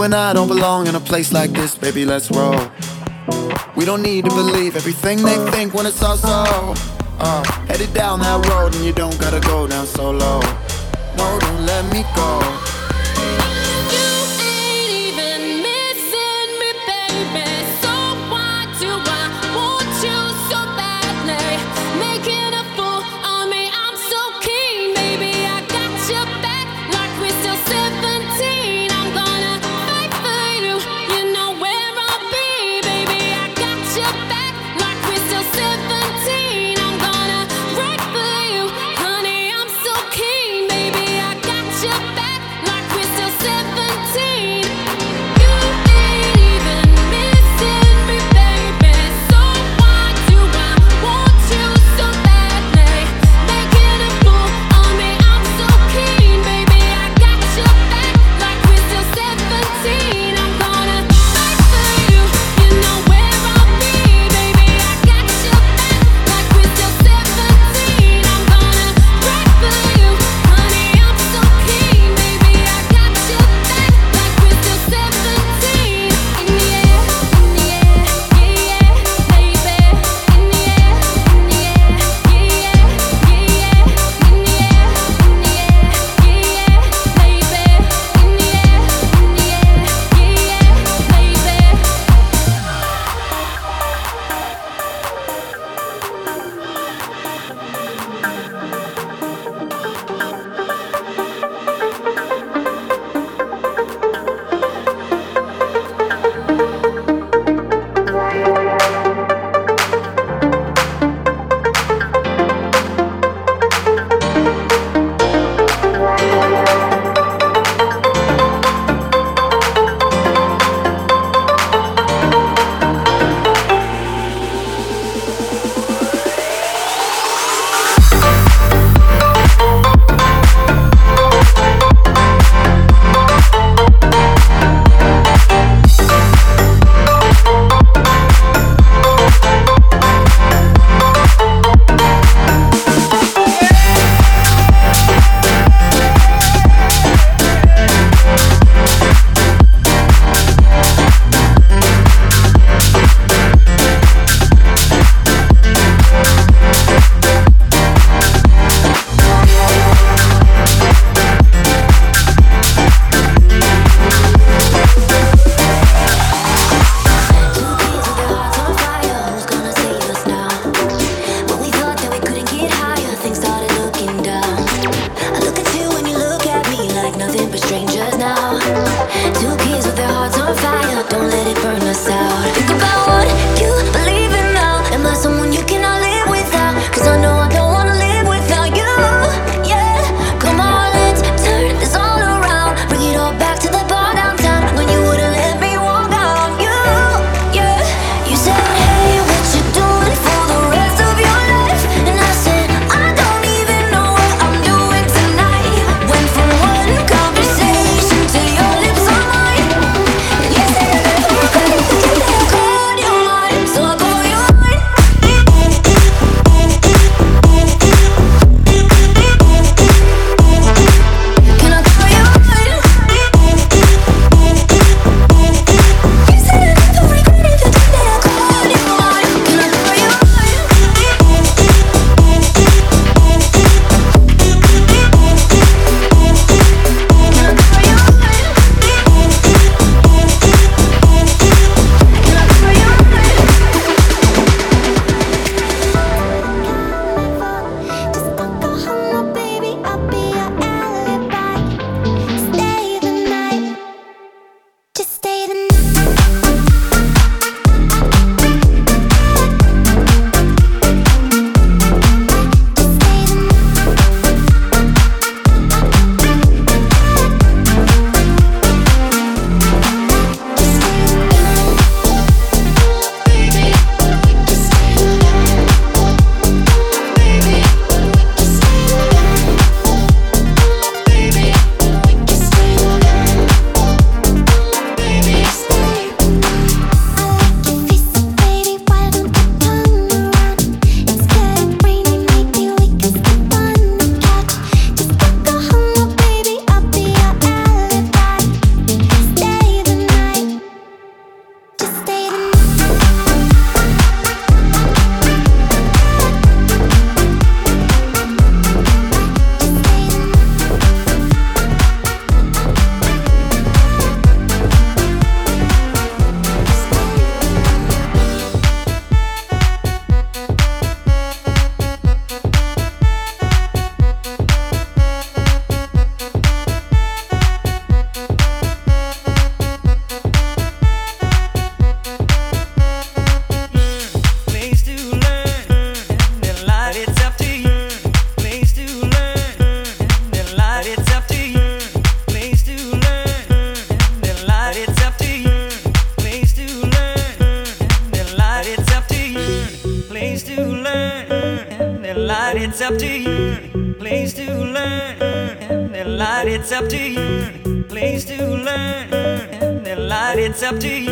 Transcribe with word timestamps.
You 0.00 0.04
and 0.04 0.14
I 0.14 0.32
don't 0.32 0.48
belong 0.48 0.86
in 0.86 0.94
a 0.94 1.00
place 1.00 1.30
like 1.30 1.50
this, 1.50 1.74
baby, 1.74 2.06
let's 2.06 2.30
roll. 2.30 2.58
We 3.76 3.84
don't 3.84 4.00
need 4.00 4.24
to 4.24 4.30
believe 4.30 4.74
everything 4.74 5.22
they 5.22 5.36
think 5.50 5.74
when 5.74 5.84
it's 5.84 6.02
all 6.02 6.16
so 6.16 6.72
uh, 7.18 7.44
Headed 7.68 7.92
down 7.92 8.20
that 8.20 8.46
road 8.46 8.74
and 8.74 8.82
you 8.82 8.94
don't 8.94 9.20
gotta 9.20 9.40
go 9.40 9.66
down 9.66 9.86
so 9.86 10.10
low. 10.10 10.40
No, 11.18 11.38
don't 11.38 11.66
let 11.66 11.84
me 11.92 12.02
go 12.16 12.69
up 360.70 360.78
to 360.78 360.88
you. 360.88 361.09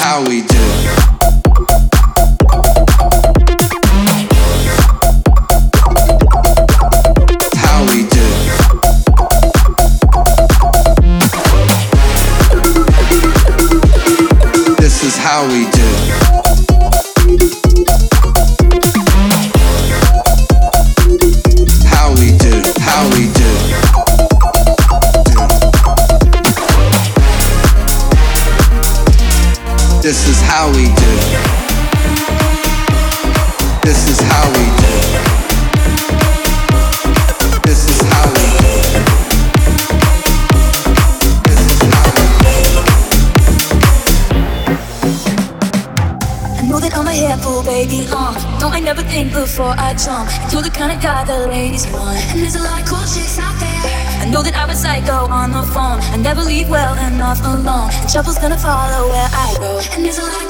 how 0.00 0.22
we 0.26 0.40
do 0.40 0.69
not 57.30 57.46
alone. 57.46 57.90
Trouble's 58.10 58.38
gonna 58.38 58.58
follow 58.58 59.08
where 59.08 59.28
I 59.30 59.54
go, 59.58 59.80
and 59.92 60.04
there's 60.04 60.18
a 60.18 60.22
lot 60.22 60.49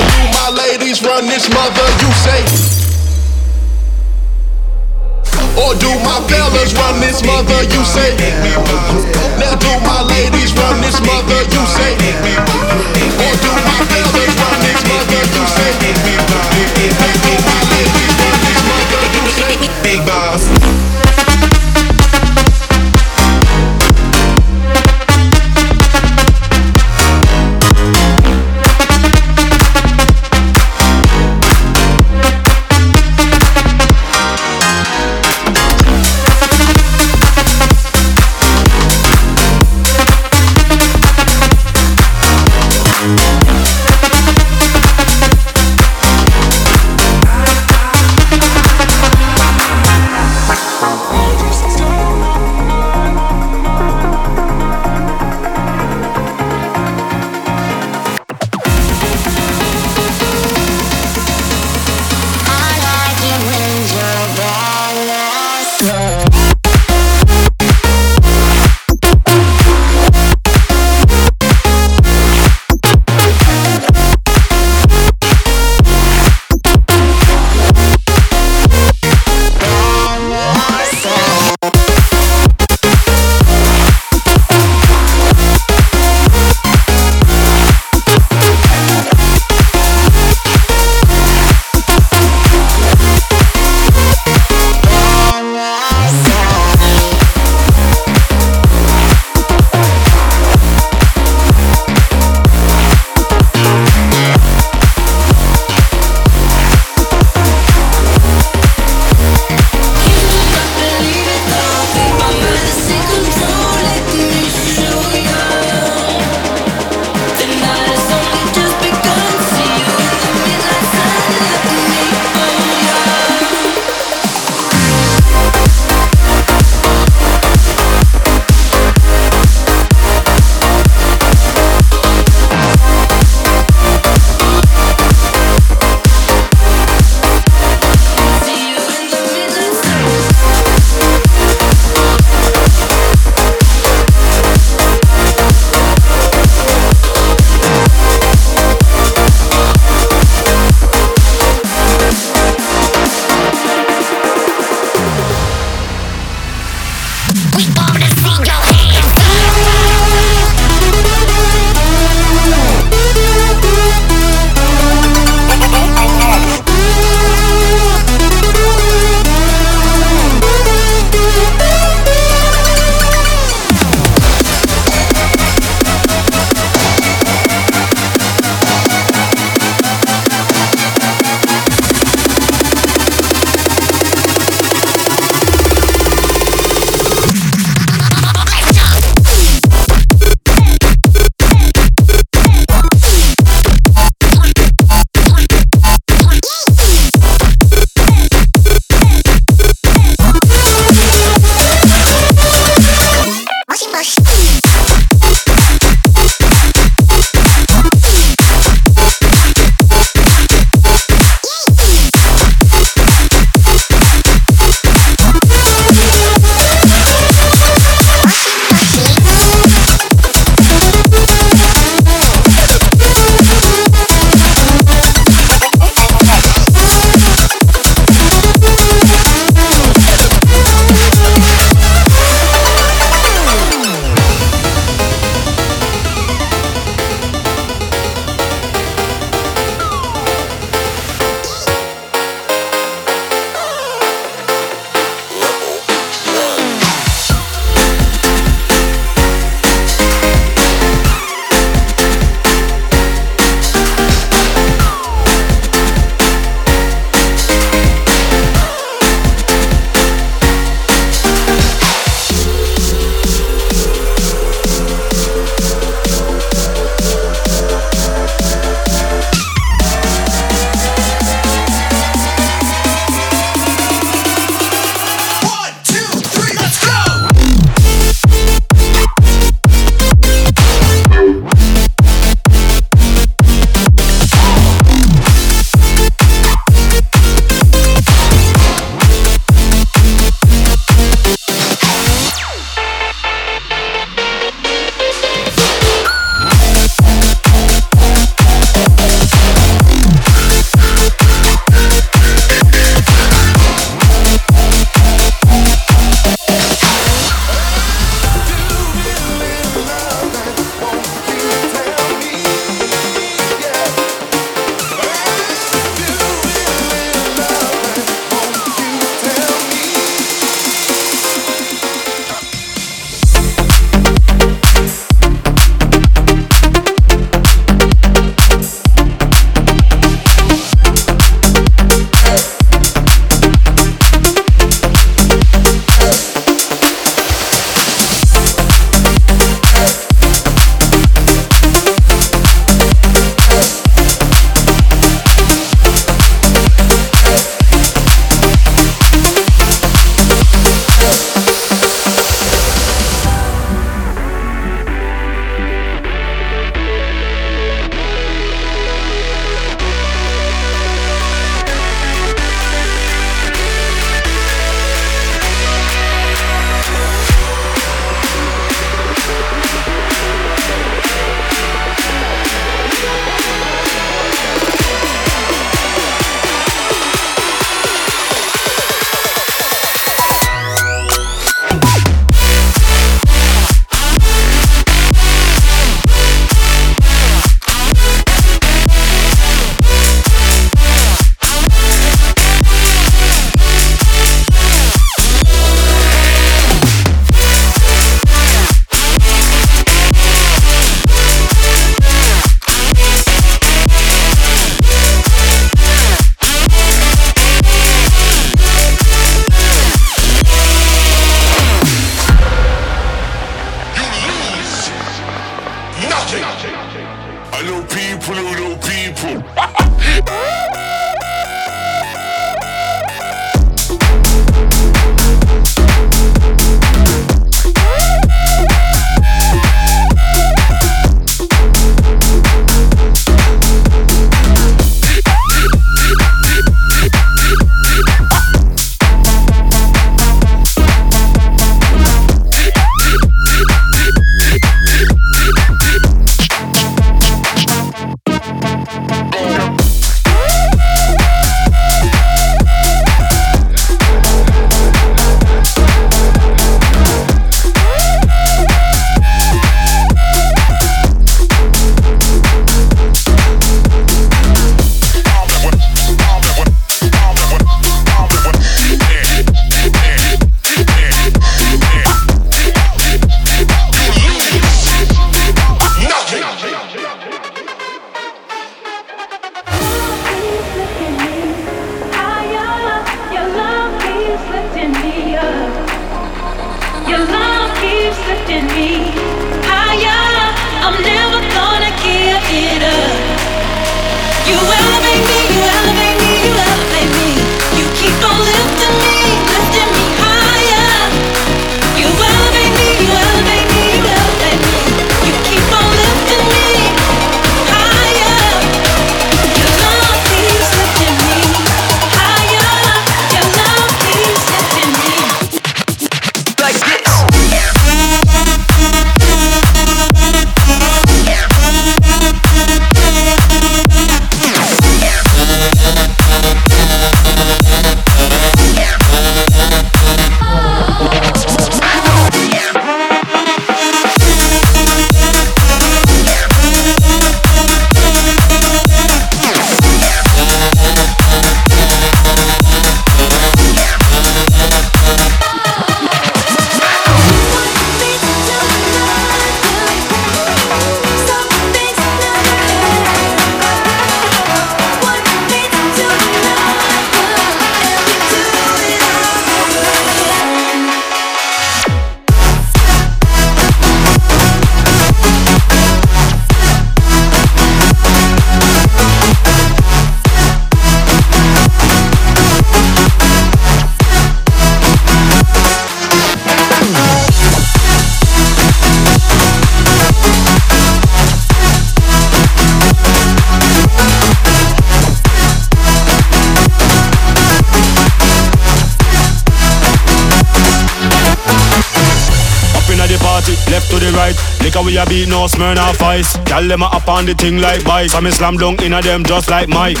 we 594.88 594.96
a 594.96 595.04
beat 595.04 595.28
no 595.28 595.44
Smirnoff 595.44 596.00
Ice. 596.00 596.32
Gyal 596.48 596.64
them 596.64 596.80
a 596.80 596.88
up 596.88 597.08
on 597.08 597.28
the 597.28 597.36
thing 597.36 597.60
like 597.60 597.84
bice. 597.84 598.16
So 598.16 598.24
me 598.24 598.32
slam 598.32 598.56
dunk 598.56 598.80
inna 598.80 599.04
them 599.04 599.20
just 599.22 599.52
like 599.52 599.68
Mike. 599.68 600.00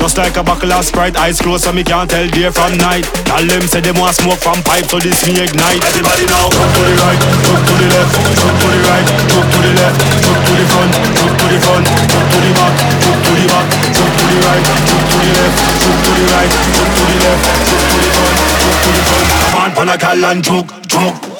Just 0.00 0.16
like 0.16 0.36
a 0.40 0.42
buckle 0.42 0.72
of 0.72 0.84
Sprite, 0.84 1.16
eyes 1.20 1.40
closed 1.40 1.64
so 1.64 1.72
me 1.72 1.84
can't 1.84 2.08
tell 2.08 2.24
day 2.32 2.48
from 2.48 2.72
night. 2.80 3.04
Gyal 3.28 3.44
them 3.44 3.68
say 3.68 3.84
them 3.84 4.00
want 4.00 4.16
smoke 4.16 4.40
from 4.40 4.64
pipe, 4.64 4.88
so 4.88 4.96
this 4.96 5.20
me 5.28 5.44
ignite. 5.44 5.84
Everybody 5.84 6.24
now, 6.24 6.48
come 6.48 6.72
to 6.72 6.82
the 6.88 6.94
right, 7.04 7.20
jump 7.44 7.60
to 7.68 7.74
the 7.76 7.86
left, 7.92 8.12
jump 8.40 8.56
to 8.56 8.66
the 8.72 8.80
right, 8.88 9.06
jump 9.28 9.46
to 9.52 9.58
the 9.60 9.72
left, 9.76 9.98
jump 10.24 10.40
to 10.40 10.52
the 10.56 10.64
front, 10.72 10.92
jump 11.20 11.34
to 11.36 11.44
the 11.52 11.58
front, 11.60 11.84
jump 11.84 12.28
to 12.32 12.38
the 12.40 12.50
back, 12.56 12.74
jump 13.04 13.20
to 13.28 13.32
the 13.36 13.44
back, 13.44 13.68
jump 13.92 14.12
to 14.16 14.24
the 14.24 14.38
right, 14.40 14.64
jump 14.88 15.04
to 15.04 15.16
the 15.20 15.30
left, 15.36 15.56
jump 15.84 15.98
to 16.00 16.10
the 16.16 16.24
right, 16.32 16.52
jump 16.72 16.90
to 16.96 17.02
the 17.04 17.16
left, 17.20 17.44
jump 17.68 17.84
to 17.92 17.96
the 18.00 18.08
front, 18.16 18.36
jump 18.56 18.76
to 18.80 18.88
the 18.88 19.02
front. 19.04 19.28
Come 19.44 19.60
on, 19.60 19.70
pan 19.76 19.88
a 19.92 19.96
gal 20.00 20.24
and 20.24 20.40
juke, 20.40 20.72
juke. 20.88 21.33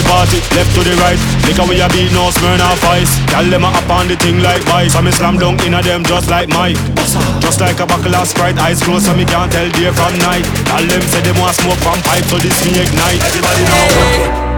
Left 0.00 0.72
to 0.74 0.80
the 0.80 0.96
right. 1.04 1.20
Liquor 1.44 1.68
we 1.68 1.80
a 1.80 1.88
beat, 1.88 2.12
no 2.12 2.30
Smirnoff 2.30 2.82
Ice. 2.96 3.12
Gyal 3.28 3.50
them 3.50 3.64
a 3.64 3.68
up 3.68 3.90
on 3.90 4.08
the 4.08 4.16
thing 4.16 4.40
like 4.40 4.62
vice. 4.62 4.94
I'm 4.96 5.06
a 5.06 5.12
slam 5.12 5.36
dunk 5.38 5.62
inna 5.64 5.82
them 5.82 6.04
just 6.04 6.30
like 6.30 6.48
Mike. 6.48 6.76
Just 7.40 7.60
like 7.60 7.78
a 7.80 7.86
buckle 7.86 8.14
of 8.14 8.26
Sprite, 8.26 8.58
eyes 8.58 8.80
closed 8.82 9.06
so 9.06 9.14
me 9.14 9.24
can't 9.24 9.52
tell 9.52 9.68
day 9.68 9.90
from 9.92 10.16
night. 10.18 10.44
Gyal 10.64 10.88
them 10.88 11.02
say 11.02 11.20
them 11.20 11.36
want 11.38 11.56
smoke 11.56 11.78
from 11.78 12.00
pipe, 12.02 12.24
so 12.24 12.38
this 12.38 12.56
me 12.64 12.80
ignite. 12.80 13.20
Everybody 13.20 13.62
know. 13.64 14.51